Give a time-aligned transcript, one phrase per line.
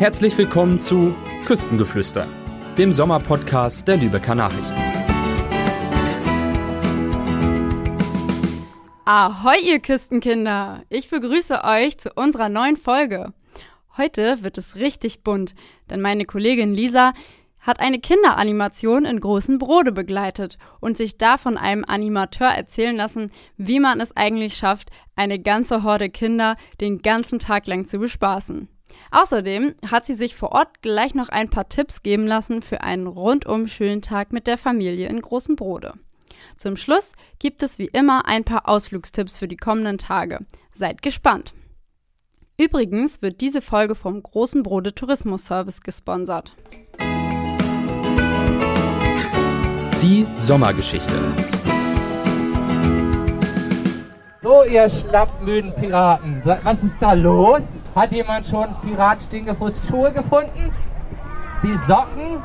[0.00, 2.26] Herzlich willkommen zu Küstengeflüster,
[2.78, 4.80] dem Sommerpodcast der Lübecker Nachrichten.
[9.04, 10.84] Ahoi, ihr Küstenkinder!
[10.88, 13.34] Ich begrüße euch zu unserer neuen Folge.
[13.98, 15.54] Heute wird es richtig bunt,
[15.90, 17.12] denn meine Kollegin Lisa
[17.58, 23.30] hat eine Kinderanimation in großen Brode begleitet und sich da von einem Animateur erzählen lassen,
[23.58, 28.70] wie man es eigentlich schafft, eine ganze Horde Kinder den ganzen Tag lang zu bespaßen.
[29.10, 33.06] Außerdem hat sie sich vor Ort gleich noch ein paar Tipps geben lassen für einen
[33.06, 35.94] rundum schönen Tag mit der Familie in Großen Brode.
[36.58, 40.46] Zum Schluss gibt es wie immer ein paar Ausflugstipps für die kommenden Tage.
[40.72, 41.52] Seid gespannt.
[42.58, 46.54] Übrigens wird diese Folge vom Großen Brode Tourismus Service gesponsert.
[50.02, 51.59] Die Sommergeschichte.
[54.42, 57.60] So, ihr schlappmüden Piraten, was ist da los?
[57.94, 60.72] Hat jemand schon Pirat Stinkefuß Schuhe gefunden?
[61.62, 62.42] Die Socken?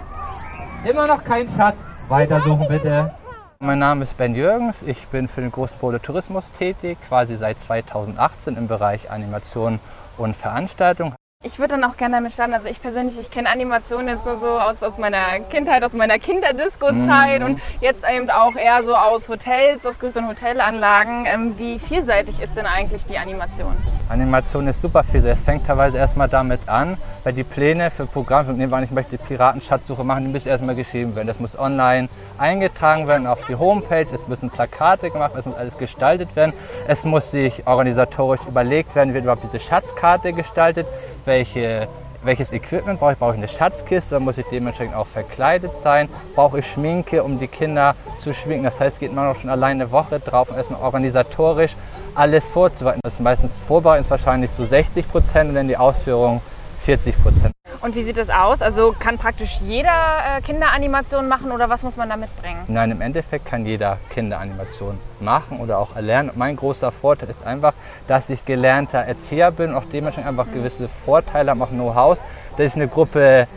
[0.83, 1.77] Immer noch kein Schatz.
[2.09, 3.13] Weitersuchen bitte.
[3.59, 8.57] Mein Name ist Ben Jürgens, ich bin für den Großpole Tourismus tätig, quasi seit 2018
[8.57, 9.79] im Bereich Animation
[10.17, 11.15] und Veranstaltung.
[11.45, 12.55] Ich würde dann auch gerne damit starten.
[12.55, 16.17] Also ich persönlich, ich kenne Animationen jetzt nur so aus, aus meiner Kindheit, aus meiner
[16.17, 17.45] Kinderdisco-Zeit mhm.
[17.45, 21.27] und jetzt eben auch eher so aus Hotels, aus größeren Hotelanlagen.
[21.27, 23.77] Ähm, wie vielseitig ist denn eigentlich die Animation?
[24.09, 25.37] Animation ist super vielseitig.
[25.37, 28.89] Es fängt teilweise erstmal damit an, weil die Pläne für Programme, nehmen wir an, ich
[28.89, 31.27] möchte Piratenschatzsuche machen, die müssen erstmal geschrieben werden.
[31.27, 32.09] Das muss online
[32.39, 36.53] eingetragen werden auf die Homepage, es müssen Plakate gemacht werden, es muss alles gestaltet werden.
[36.87, 40.87] Es muss sich organisatorisch überlegt werden, wie wird überhaupt diese Schatzkarte gestaltet
[41.25, 41.87] welche,
[42.23, 43.17] welches Equipment brauche ich.
[43.17, 46.09] Brauche ich eine Schatzkiste, dann muss ich dementsprechend auch verkleidet sein.
[46.35, 48.63] Brauche ich Schminke, um die Kinder zu schminken.
[48.63, 51.75] Das heißt, geht man auch schon alleine eine Woche drauf, um erstmal organisatorisch
[52.13, 52.99] alles vorzubereiten.
[53.03, 56.41] Das ist meistens Vorbereiten ist wahrscheinlich so 60 Prozent und dann die Ausführung
[56.79, 57.54] 40 Prozent.
[57.85, 58.63] Und wie sieht das aus?
[58.63, 62.61] Also kann praktisch jeder äh, Kinderanimation machen oder was muss man da mitbringen?
[62.67, 66.31] Nein, im Endeffekt kann jeder Kinderanimation machen oder auch erlernen.
[66.33, 67.73] mein großer Vorteil ist einfach,
[68.07, 72.19] dass ich gelernter Erzieher bin und auch dementsprechend einfach gewisse Vorteile habe, auch Know-how,
[72.57, 73.47] dass ich eine Gruppe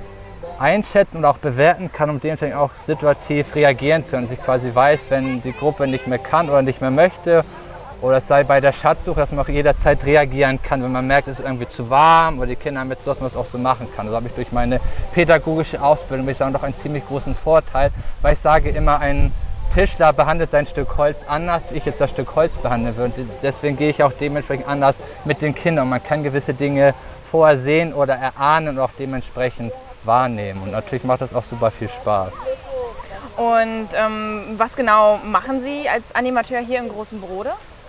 [0.58, 4.25] einschätzen und auch bewerten kann, um dementsprechend auch situativ reagieren zu können.
[4.25, 7.47] Dass ich quasi weiß, wenn die Gruppe nicht mehr kann oder nicht mehr möchte
[8.00, 11.28] oder es sei bei der Schatzsuche, dass man auch jederzeit reagieren kann, wenn man merkt,
[11.28, 13.59] es ist irgendwie zu warm oder die Kinder haben jetzt Durst, man das auch so
[13.59, 14.06] machen kann.
[14.06, 14.81] Das habe ich durch meine
[15.12, 17.91] pädagogische Ausbildung, würde ich sagen, doch einen ziemlich großen Vorteil,
[18.22, 19.32] weil ich sage immer, ein
[19.75, 23.26] Tischler behandelt sein Stück Holz anders, wie ich jetzt das Stück Holz behandeln würde.
[23.42, 25.88] Deswegen gehe ich auch dementsprechend anders mit den Kindern.
[25.88, 26.94] Man kann gewisse Dinge
[27.31, 29.72] vorsehen oder erahnen und auch dementsprechend
[30.04, 30.62] wahrnehmen.
[30.62, 32.32] Und natürlich macht das auch super viel Spaß.
[33.37, 37.20] Und ähm, was genau machen Sie als Animateur hier im Großen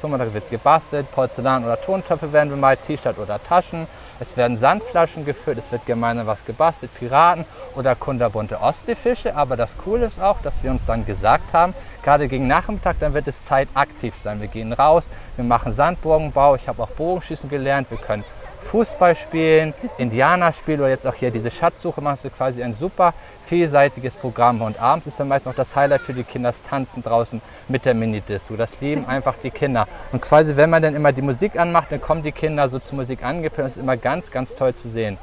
[0.02, 3.86] Da wird gebastelt, Porzellan- oder Tontöpfe werden bemalt, T-Shirt oder Taschen.
[4.22, 7.46] Es werden Sandflaschen gefüllt, es wird gemeinsam was gebastelt, Piraten
[7.76, 9.36] oder kunderbunte Ostseefische.
[9.36, 11.74] Aber das Coole ist auch, dass wir uns dann gesagt haben,
[12.04, 14.40] gerade gegen Nachmittag, dann wird es Zeit aktiv sein.
[14.40, 18.24] Wir gehen raus, wir machen Sandburgenbau, ich habe auch Bogenschießen gelernt, wir können
[18.62, 23.14] Fußball spielen, Indianer spielen oder jetzt auch hier diese Schatzsuche machst du quasi ein super
[23.46, 24.62] vielseitiges Programm.
[24.62, 27.86] Und abends ist dann meist noch das Highlight für die Kinder, das Tanzen draußen mit
[27.86, 28.56] der Minidisco.
[28.56, 29.88] Das lieben einfach die Kinder.
[30.12, 32.98] Und quasi, wenn man dann immer die Musik anmacht, dann kommen die Kinder so zur
[32.98, 33.60] Musik angepasst.
[33.60, 35.18] Das ist immer ganz, ganz toll zu sehen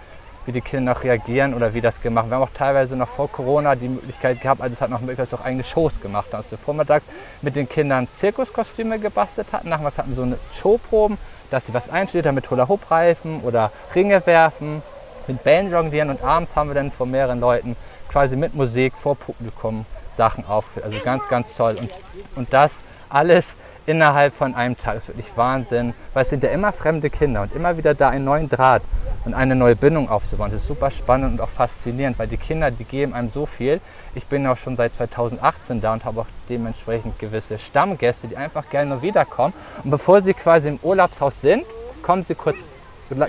[0.46, 2.30] wie die Kinder noch reagieren oder wie das gemacht wird.
[2.30, 5.18] Wir haben auch teilweise noch vor Corona die Möglichkeit gehabt, also es hat noch wir
[5.18, 6.28] auch eigene Shows gemacht.
[6.30, 7.04] Dass wir vormittags
[7.42, 9.68] mit den Kindern Zirkuskostüme gebastelt hatten.
[9.68, 11.18] Nachmittags hatten so eine Showproben
[11.50, 14.82] dass sie was einstudiert haben mit Hula-Hoop-Reifen oder Ringe werfen,
[15.26, 17.76] mit Bällen jonglieren und abends haben wir dann von mehreren Leuten
[18.08, 20.86] quasi mit Musik vor Publikum Sachen aufgeführt.
[20.86, 21.76] Also ganz, ganz toll.
[21.78, 21.90] Und,
[22.36, 23.56] und das alles
[23.86, 27.54] innerhalb von einem Tag ist wirklich Wahnsinn, weil es sind ja immer fremde Kinder und
[27.54, 28.82] immer wieder da einen neuen Draht
[29.24, 30.50] und eine neue Bindung aufzubauen.
[30.50, 33.80] Das ist super spannend und auch faszinierend, weil die Kinder, die geben einem so viel.
[34.14, 38.68] Ich bin auch schon seit 2018 da und habe auch dementsprechend gewisse Stammgäste, die einfach
[38.70, 39.54] gerne wiederkommen.
[39.82, 41.64] Und bevor sie quasi im Urlaubshaus sind,
[42.02, 42.56] kommen sie kurz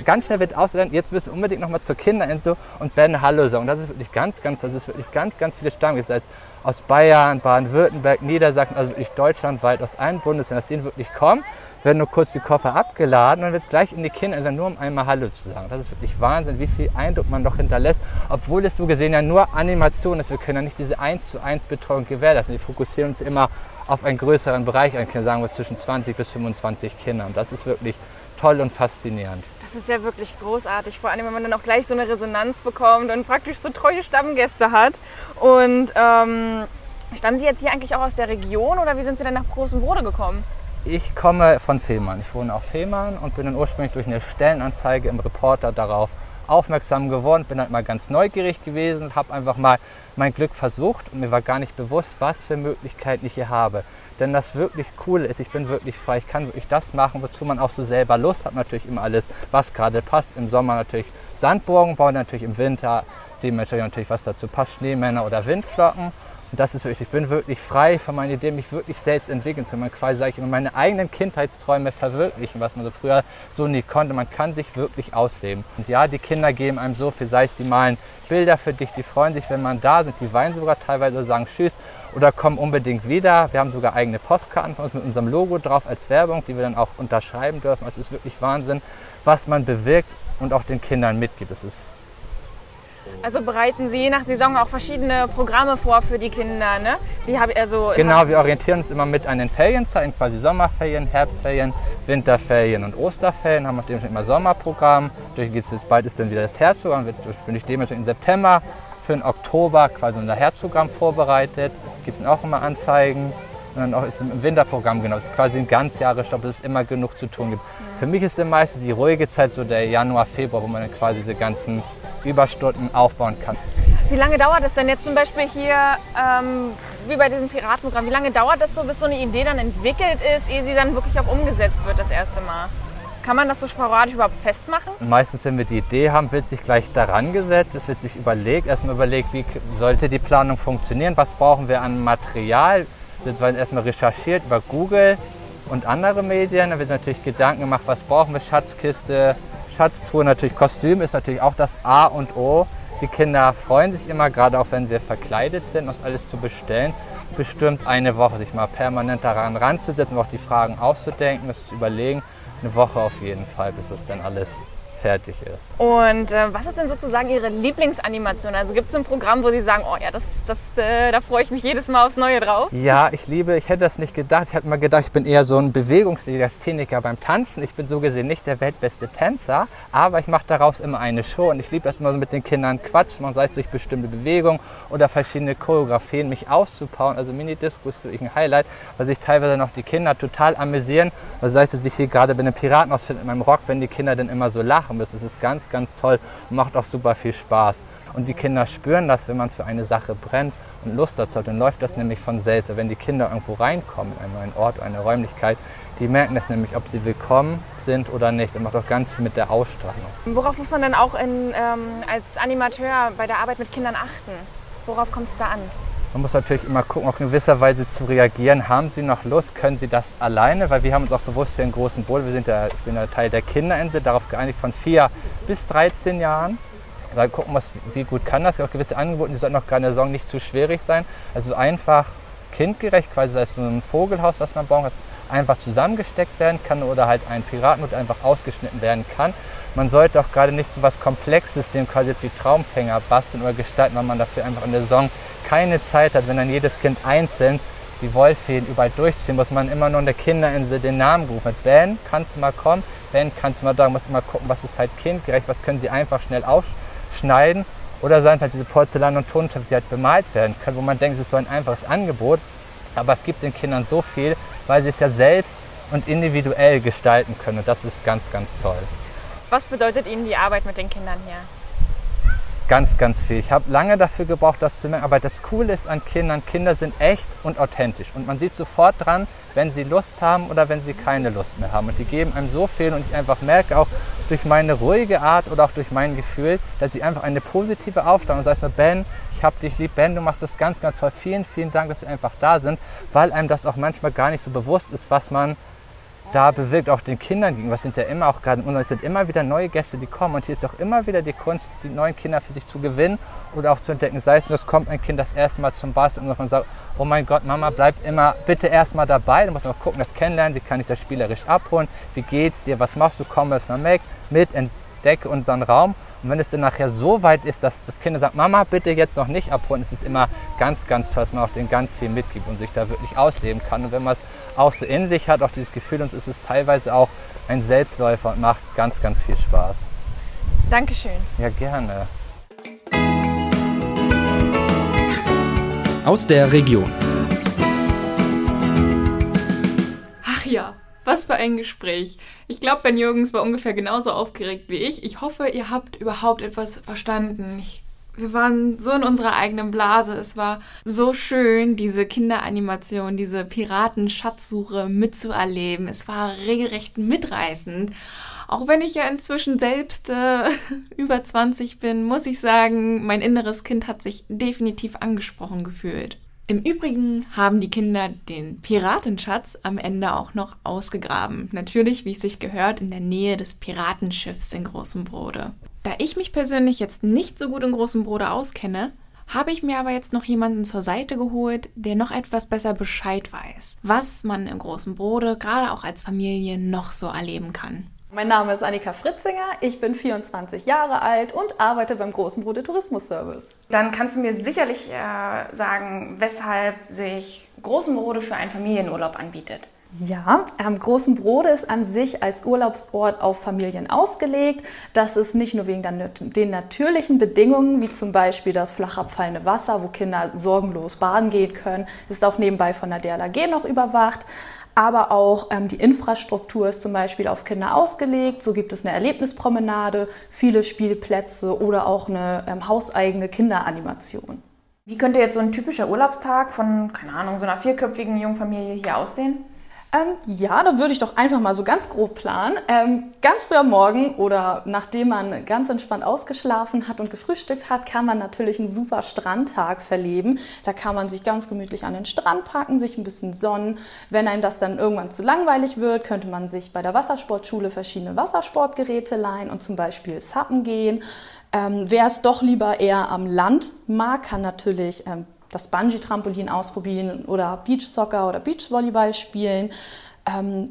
[0.04, 3.68] ganz schnell wird ausgelernt, jetzt müssen wir unbedingt nochmal zur Kinderinsel und Ben Hallo sagen.
[3.68, 6.14] Das ist wirklich ganz, ganz, das ist wirklich ganz, ganz viele Stammgäste.
[6.14, 6.32] Das heißt,
[6.64, 11.44] aus Bayern, Baden-Württemberg, Niedersachsen, also wirklich deutschlandweit, aus allen Bundesländern, dass die wirklich kommen,
[11.84, 15.06] werden nur kurz die Koffer abgeladen und wird gleich in die Kinder, nur um einmal
[15.06, 15.68] Hallo zu sagen.
[15.70, 19.22] Das ist wirklich Wahnsinn, wie viel Eindruck man doch hinterlässt, obwohl es so gesehen ja
[19.22, 20.30] nur Animation ist.
[20.30, 22.54] Wir können ja nicht diese 1 zu 1 Betreuung gewährleisten.
[22.54, 23.50] Wir fokussieren uns immer
[23.88, 27.32] auf einen größeren Bereich, sagen wir zwischen 20 bis 25 Kindern.
[27.34, 27.96] Das ist wirklich
[28.38, 29.44] toll und faszinierend.
[29.68, 32.58] Das ist ja wirklich großartig, vor allem wenn man dann auch gleich so eine Resonanz
[32.60, 34.94] bekommt und praktisch so treue Stammgäste hat.
[35.42, 36.64] Und ähm,
[37.18, 39.50] stammen Sie jetzt hier eigentlich auch aus der Region oder wie sind Sie denn nach
[39.50, 40.46] Großen Brode gekommen?
[40.86, 42.22] Ich komme von Fehmarn.
[42.22, 46.12] Ich wohne auf Fehmarn und bin dann ursprünglich durch eine Stellenanzeige im Reporter darauf
[46.48, 49.78] aufmerksam geworden, bin halt mal ganz neugierig gewesen, habe einfach mal
[50.16, 53.84] mein Glück versucht und mir war gar nicht bewusst, was für Möglichkeiten ich hier habe.
[54.20, 57.46] Denn das wirklich Coole ist, ich bin wirklich frei, ich kann wirklich das machen, wozu
[57.46, 58.56] man auch so selber Lust hat.
[58.56, 60.36] Natürlich immer alles, was gerade passt.
[60.38, 61.06] Im Sommer natürlich
[61.40, 63.04] Sandburgen bauen, natürlich im Winter
[63.44, 66.12] dementsprechend natürlich was dazu passt, Schneemänner oder Windflocken.
[66.54, 69.72] Das ist wirklich, ich bin wirklich frei von meinen Ideen, mich wirklich selbst entwickeln zu
[69.72, 69.92] können.
[69.92, 74.14] Quasi sage ich immer, meine eigenen Kindheitsträume verwirklichen, was man so früher so nie konnte.
[74.14, 75.66] Man kann sich wirklich ausleben.
[75.78, 77.98] Und ja, die Kinder geben einem so viel, sei es sie malen
[78.30, 81.48] Bilder für dich, die freuen sich, wenn man da sind, die weinen sogar teilweise, sagen
[81.54, 81.78] Tschüss
[82.16, 83.52] oder kommen unbedingt wieder.
[83.52, 86.64] Wir haben sogar eigene Postkarten von uns mit unserem Logo drauf als Werbung, die wir
[86.64, 87.86] dann auch unterschreiben dürfen.
[87.88, 88.82] Es ist wirklich Wahnsinn,
[89.26, 90.10] was man bewirkt
[90.40, 91.52] und auch den Kindern mitgibt.
[91.52, 91.97] Es ist
[93.22, 96.98] also bereiten Sie je nach Saison auch verschiedene Programme vor für die Kinder, ne?
[97.26, 101.74] Wie hab, also genau, wir orientieren uns immer mit an den Ferienzeiten, quasi Sommerferien, Herbstferien,
[102.06, 103.68] Winterferien und Osterferien.
[103.68, 105.12] Haben wir dementsprechend immer Sommerprogramm.
[105.36, 108.62] Durch geht's jetzt bald ist dann wieder das Herbstprogramm, wird bin ich dementsprechend im September
[109.04, 111.72] für den Oktober quasi unser Herbstprogramm vorbereitet.
[112.06, 113.32] Gibt es auch immer Anzeigen.
[113.74, 115.18] Und dann auch ist im Winterprogramm genau.
[115.18, 117.62] Es ist quasi ein Ganzjahresstopp, dass es immer genug zu tun gibt.
[117.62, 117.98] Mhm.
[118.00, 120.92] Für mich ist dann meistens die ruhige Zeit so der Januar, Februar, wo man dann
[120.92, 121.84] quasi diese ganzen
[122.28, 123.58] Überstunden aufbauen kann.
[124.10, 125.76] Wie lange dauert es denn jetzt zum Beispiel hier,
[126.18, 126.72] ähm,
[127.08, 130.20] wie bei diesem Piratenprogramm, wie lange dauert das so, bis so eine Idee dann entwickelt
[130.38, 132.70] ist, ehe sie dann wirklich auch umgesetzt wird das erste Mal?
[133.24, 134.94] Kann man das so sporadisch überhaupt festmachen?
[135.02, 137.76] Meistens, wenn wir die Idee haben, wird sich gleich daran gesetzt.
[137.76, 139.44] Es wird sich überlegt, erstmal überlegt, wie
[139.78, 142.88] sollte die Planung funktionieren, was brauchen wir an Material.
[143.20, 145.18] Es wird erstmal recherchiert über Google
[145.70, 146.70] und andere Medien.
[146.70, 149.36] Da wird natürlich Gedanken gemacht, was brauchen wir, Schatzkiste,
[149.78, 152.66] Schatztruhe natürlich, Kostüm ist natürlich auch das A und O.
[153.00, 156.96] Die Kinder freuen sich immer, gerade auch wenn sie verkleidet sind, das alles zu bestellen.
[157.36, 162.24] Bestimmt eine Woche sich mal permanent daran ranzusetzen, auch die Fragen auszudenken, das zu überlegen.
[162.64, 164.64] Eine Woche auf jeden Fall, bis das dann alles
[164.98, 165.80] fertig ist.
[165.80, 168.56] Und äh, was ist denn sozusagen Ihre Lieblingsanimation?
[168.56, 171.44] Also gibt es ein Programm, wo Sie sagen, oh ja, das, das, äh, da freue
[171.44, 172.70] ich mich jedes Mal aufs Neue drauf?
[172.72, 174.48] Ja, ich liebe, ich hätte das nicht gedacht.
[174.50, 177.64] Ich hatte mal gedacht, ich bin eher so ein Bewegungslegastheniker beim Tanzen.
[177.64, 181.52] Ich bin so gesehen nicht der weltbeste Tänzer, aber ich mache daraus immer eine Show
[181.52, 184.08] und ich liebe das immer so mit den Kindern Quatsch, man sei es durch bestimmte
[184.08, 184.60] Bewegungen
[184.90, 187.18] oder verschiedene Choreografien, mich auszubauen.
[187.18, 188.66] Also Mini-Disco ist für mich ein Highlight,
[188.98, 191.12] weil sich teilweise noch die Kinder total amüsieren.
[191.42, 193.88] Also sei es, wie ich hier gerade bei einem Piratenausfit in meinem Rock, wenn die
[193.88, 195.14] Kinder dann immer so lachen machen müsst.
[195.14, 196.20] Es ist ganz, ganz toll
[196.50, 197.84] und macht auch super viel Spaß.
[198.14, 200.54] Und die Kinder spüren das, wenn man für eine Sache brennt
[200.86, 201.48] und Lust dazu hat.
[201.48, 202.76] Dann läuft das nämlich von selbst.
[202.76, 205.58] Wenn die Kinder irgendwo reinkommen in einen neuen Ort, eine Räumlichkeit,
[206.00, 208.56] die merken das nämlich, ob sie willkommen sind oder nicht.
[208.56, 209.96] Das macht auch ganz viel mit der Ausstrahlung.
[210.26, 214.32] Worauf muss man denn auch in, ähm, als Animateur bei der Arbeit mit Kindern achten?
[214.86, 215.87] Worauf kommt es da an?
[216.18, 218.68] Man muss natürlich immer gucken, auch in gewisser Weise zu reagieren.
[218.68, 219.54] Haben Sie noch Lust?
[219.54, 220.68] Können Sie das alleine?
[220.72, 222.96] Weil wir haben uns auch bewusst hier in großen Boot, wir sind ja, ich bin
[222.96, 225.12] ja Teil der Kinderinsel, darauf geeinigt von 4
[225.46, 226.58] bis 13 Jahren.
[227.14, 227.62] Da gucken wir,
[227.94, 228.60] wie gut kann das.
[228.60, 231.06] Auch gewisse Angebote, die sollten auch gerade in der Saison nicht zu schwierig sein.
[231.36, 232.08] Also einfach
[232.52, 234.92] kindgerecht, quasi das so ein Vogelhaus, was man bauen kann,
[235.30, 239.36] einfach zusammengesteckt werden kann oder halt ein Piratenhut einfach ausgeschnitten werden kann.
[239.76, 243.54] Man sollte auch gerade nicht so was Komplexes, dem quasi jetzt wie Traumfänger basteln oder
[243.54, 245.12] gestalten, weil man dafür einfach in der Saison
[245.48, 247.60] keine Zeit hat, wenn dann jedes Kind einzeln
[248.02, 251.64] die Wollfäden überall durchziehen muss, man immer nur in der Kinderinsel den Namen gerufen hat.
[251.64, 252.84] Ben, kannst du mal kommen?
[253.12, 253.90] Ben, kannst du mal da?
[253.90, 257.66] Muss immer gucken, was ist halt kindgerecht, was können sie einfach schnell aufschneiden.
[258.02, 261.00] Oder seien es halt diese Porzellan- und Tontöpfe, die halt bemalt werden können, wo man
[261.00, 262.40] denkt, es ist so ein einfaches Angebot.
[262.96, 264.36] Aber es gibt den Kindern so viel,
[264.68, 267.60] weil sie es ja selbst und individuell gestalten können.
[267.60, 268.78] Und das ist ganz, ganz toll.
[269.50, 271.38] Was bedeutet Ihnen die Arbeit mit den Kindern hier?
[272.68, 273.38] Ganz, ganz viel.
[273.38, 275.06] Ich habe lange dafür gebraucht, das zu merken.
[275.06, 278.08] Aber das Coole ist an Kindern, Kinder sind echt und authentisch.
[278.14, 281.72] Und man sieht sofort dran, wenn sie Lust haben oder wenn sie keine Lust mehr
[281.72, 281.88] haben.
[281.88, 282.92] Und die geben einem so viel.
[282.92, 283.88] Und ich einfach merke auch
[284.28, 288.44] durch meine ruhige Art oder auch durch mein Gefühl, dass sie einfach eine positive Aufstellung.
[288.44, 289.96] Das heißt nur, Ben, ich habe dich lieb.
[289.96, 291.12] Ben, du machst das ganz, ganz toll.
[291.12, 292.80] Vielen, vielen Dank, dass sie einfach da sind.
[293.14, 295.56] Weil einem das auch manchmal gar nicht so bewusst ist, was man
[296.34, 297.76] da bewirkt auch den Kindern gegenüber.
[297.76, 300.36] Es sind ja immer auch gerade, es sind immer wieder neue Gäste, die kommen.
[300.36, 303.18] Und hier ist auch immer wieder die Kunst, die neuen Kinder für sich zu gewinnen
[303.56, 304.20] oder auch zu entdecken.
[304.20, 306.66] Sei es, es kommt ein Kind das erste Mal zum Bass und sagt,
[306.98, 309.46] oh mein Gott, Mama, bleib immer bitte erstmal dabei.
[309.46, 312.64] Da muss man auch gucken, das kennenlernen, wie kann ich das spielerisch abholen, wie geht's
[312.64, 315.96] dir, was machst du, komm erstmal mit, mit, entdecke unseren Raum.
[316.24, 319.16] Und wenn es dann nachher so weit ist, dass das Kind sagt, Mama, bitte jetzt
[319.16, 320.30] noch nicht abholen, ist es immer
[320.60, 323.62] ganz, ganz toll, dass man auch den ganz viel mitgibt und sich da wirklich ausleben
[323.62, 323.86] kann.
[323.86, 324.22] Und wenn man es
[324.58, 327.10] auch so in sich hat, auch dieses Gefühl, uns ist es teilweise auch
[327.48, 329.86] ein Selbstläufer und macht ganz, ganz viel Spaß.
[330.70, 331.12] Dankeschön.
[331.38, 332.08] Ja, gerne.
[336.06, 336.92] Aus der Region.
[340.26, 340.74] Ach ja,
[341.08, 342.18] Was für ein Gespräch.
[342.50, 345.06] Ich glaube, Ben Jürgens war ungefähr genauso aufgeregt wie ich.
[345.06, 347.60] Ich hoffe, ihr habt überhaupt etwas verstanden.
[347.60, 347.82] Ich,
[348.18, 350.14] wir waren so in unserer eigenen Blase.
[350.14, 355.88] Es war so schön, diese Kinderanimation, diese Piraten-Schatzsuche mitzuerleben.
[355.88, 357.92] Es war regelrecht mitreißend.
[358.48, 360.50] Auch wenn ich ja inzwischen selbst äh,
[360.98, 366.18] über 20 bin, muss ich sagen, mein inneres Kind hat sich definitiv angesprochen gefühlt.
[366.50, 371.50] Im Übrigen haben die Kinder den Piratenschatz am Ende auch noch ausgegraben.
[371.52, 375.52] Natürlich, wie es sich gehört, in der Nähe des Piratenschiffs in Großem Brode.
[375.88, 378.92] Da ich mich persönlich jetzt nicht so gut in Großem Brode auskenne,
[379.26, 383.32] habe ich mir aber jetzt noch jemanden zur Seite geholt, der noch etwas besser Bescheid
[383.32, 387.88] weiß, was man in Großem Brode gerade auch als Familie noch so erleben kann.
[388.12, 392.64] Mein Name ist Annika Fritzinger, ich bin 24 Jahre alt und arbeite beim Großen Brode
[392.64, 393.56] Tourismusservice.
[393.70, 399.70] Dann kannst du mir sicherlich äh, sagen, weshalb sich Großen Brode für einen Familienurlaub anbietet.
[400.00, 404.68] Ja, ähm, Großen Brode ist an sich als Urlaubsort auf Familien ausgelegt.
[404.94, 409.82] Das ist nicht nur wegen den natürlichen Bedingungen, wie zum Beispiel das flach abfallende Wasser,
[409.82, 414.26] wo Kinder sorgenlos baden gehen können, ist auch nebenbei von der DLAG noch überwacht
[414.78, 418.44] aber auch ähm, die Infrastruktur ist zum Beispiel auf Kinder ausgelegt.
[418.44, 424.44] So gibt es eine Erlebnispromenade, viele Spielplätze oder auch eine ähm, hauseigene Kinderanimation.
[424.86, 428.98] Wie könnte jetzt so ein typischer Urlaubstag von, keine Ahnung, so einer vierköpfigen Jungfamilie hier
[428.98, 429.46] aussehen?
[429.94, 432.58] Ähm, ja, da würde ich doch einfach mal so ganz grob planen.
[432.68, 437.86] Ähm, ganz früh am Morgen oder nachdem man ganz entspannt ausgeschlafen hat und gefrühstückt hat,
[437.86, 440.40] kann man natürlich einen super Strandtag verleben.
[440.66, 443.80] Da kann man sich ganz gemütlich an den Strand packen, sich ein bisschen sonnen.
[444.10, 448.18] Wenn einem das dann irgendwann zu langweilig wird, könnte man sich bei der Wassersportschule verschiedene
[448.18, 451.02] Wassersportgeräte leihen und zum Beispiel Sappen gehen.
[451.54, 457.26] Ähm, Wer es doch lieber eher am Land mag, kann natürlich ähm, das Bungee-Trampolin ausprobieren
[457.26, 459.72] oder Beachsoccer oder Beachvolleyball spielen.
[460.26, 460.70] Ähm,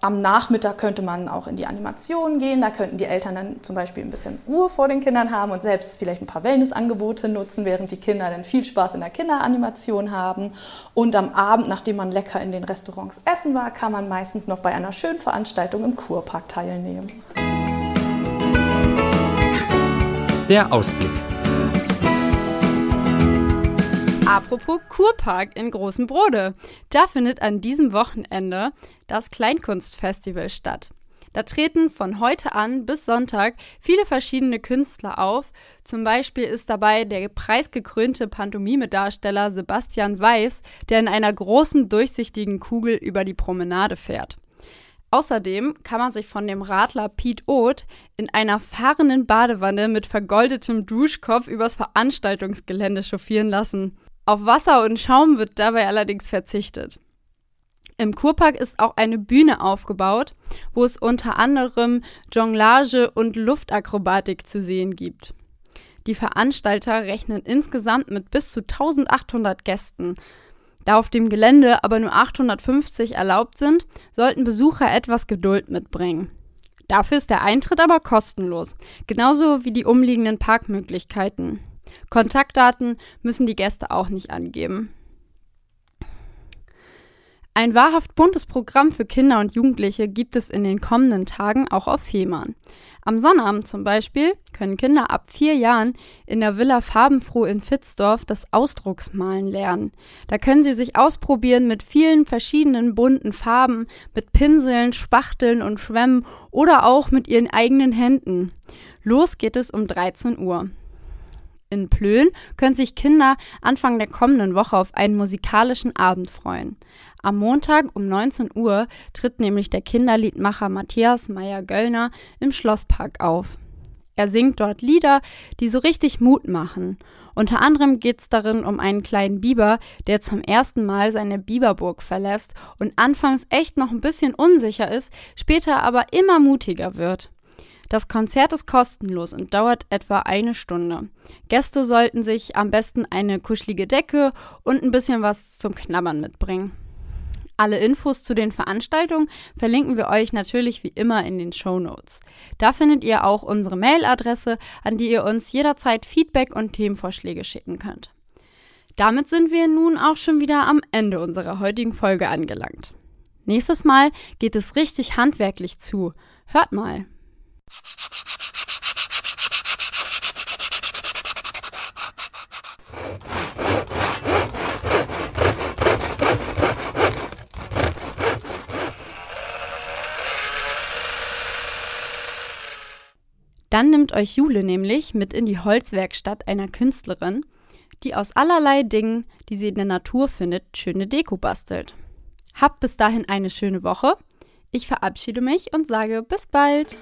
[0.00, 2.60] am Nachmittag könnte man auch in die Animation gehen.
[2.60, 5.60] Da könnten die Eltern dann zum Beispiel ein bisschen Ruhe vor den Kindern haben und
[5.60, 10.12] selbst vielleicht ein paar Wellnessangebote nutzen, während die Kinder dann viel Spaß in der Kinderanimation
[10.12, 10.50] haben.
[10.94, 14.60] Und am Abend, nachdem man lecker in den Restaurants essen war, kann man meistens noch
[14.60, 17.10] bei einer schönen Veranstaltung im Kurpark teilnehmen.
[20.48, 21.27] Der Ausblick.
[24.28, 26.52] Apropos Kurpark in Großen Brode.
[26.90, 28.72] Da findet an diesem Wochenende
[29.06, 30.90] das Kleinkunstfestival statt.
[31.32, 35.50] Da treten von heute an bis Sonntag viele verschiedene Künstler auf.
[35.82, 42.96] Zum Beispiel ist dabei der preisgekrönte Pantomime-Darsteller Sebastian Weiß, der in einer großen durchsichtigen Kugel
[42.96, 44.36] über die Promenade fährt.
[45.10, 47.86] Außerdem kann man sich von dem Radler Piet Oth
[48.18, 53.96] in einer fahrenden Badewanne mit vergoldetem Duschkopf übers Veranstaltungsgelände chauffieren lassen.
[54.28, 57.00] Auf Wasser und Schaum wird dabei allerdings verzichtet.
[57.96, 60.34] Im Kurpark ist auch eine Bühne aufgebaut,
[60.74, 65.32] wo es unter anderem Jonglage und Luftakrobatik zu sehen gibt.
[66.06, 70.16] Die Veranstalter rechnen insgesamt mit bis zu 1800 Gästen.
[70.84, 76.30] Da auf dem Gelände aber nur 850 erlaubt sind, sollten Besucher etwas Geduld mitbringen.
[76.86, 81.60] Dafür ist der Eintritt aber kostenlos, genauso wie die umliegenden Parkmöglichkeiten.
[82.10, 84.92] Kontaktdaten müssen die Gäste auch nicht angeben.
[87.58, 91.88] Ein wahrhaft buntes Programm für Kinder und Jugendliche gibt es in den kommenden Tagen auch
[91.88, 92.54] auf Fehmarn.
[93.02, 98.24] Am Sonnabend zum Beispiel können Kinder ab vier Jahren in der Villa Farbenfroh in Fitzdorf
[98.24, 99.90] das Ausdrucksmalen lernen.
[100.28, 106.26] Da können sie sich ausprobieren mit vielen verschiedenen bunten Farben, mit Pinseln, Spachteln und Schwämmen
[106.52, 108.52] oder auch mit ihren eigenen Händen.
[109.02, 110.70] Los geht es um 13 Uhr.
[111.70, 116.78] In Plön können sich Kinder Anfang der kommenden Woche auf einen musikalischen Abend freuen.
[117.22, 122.10] Am Montag um 19 Uhr tritt nämlich der Kinderliedmacher Matthias Meyer-Göllner
[122.40, 123.58] im Schlosspark auf.
[124.16, 125.20] Er singt dort Lieder,
[125.60, 126.96] die so richtig Mut machen.
[127.34, 132.02] Unter anderem geht es darin um einen kleinen Biber, der zum ersten Mal seine Biberburg
[132.02, 137.30] verlässt und anfangs echt noch ein bisschen unsicher ist, später aber immer mutiger wird.
[137.88, 141.08] Das Konzert ist kostenlos und dauert etwa eine Stunde.
[141.48, 146.72] Gäste sollten sich am besten eine kuschelige Decke und ein bisschen was zum Knabbern mitbringen.
[147.56, 152.20] Alle Infos zu den Veranstaltungen verlinken wir euch natürlich wie immer in den Show Notes.
[152.58, 157.80] Da findet ihr auch unsere Mailadresse, an die ihr uns jederzeit Feedback und Themenvorschläge schicken
[157.80, 158.12] könnt.
[158.94, 162.94] Damit sind wir nun auch schon wieder am Ende unserer heutigen Folge angelangt.
[163.44, 166.12] Nächstes Mal geht es richtig handwerklich zu.
[166.46, 167.06] Hört mal.
[183.70, 187.44] Dann nimmt euch Jule nämlich mit in die Holzwerkstatt einer Künstlerin,
[188.02, 191.94] die aus allerlei Dingen, die sie in der Natur findet, schöne Deko bastelt.
[192.54, 194.16] Habt bis dahin eine schöne Woche.
[194.72, 196.96] Ich verabschiede mich und sage bis bald.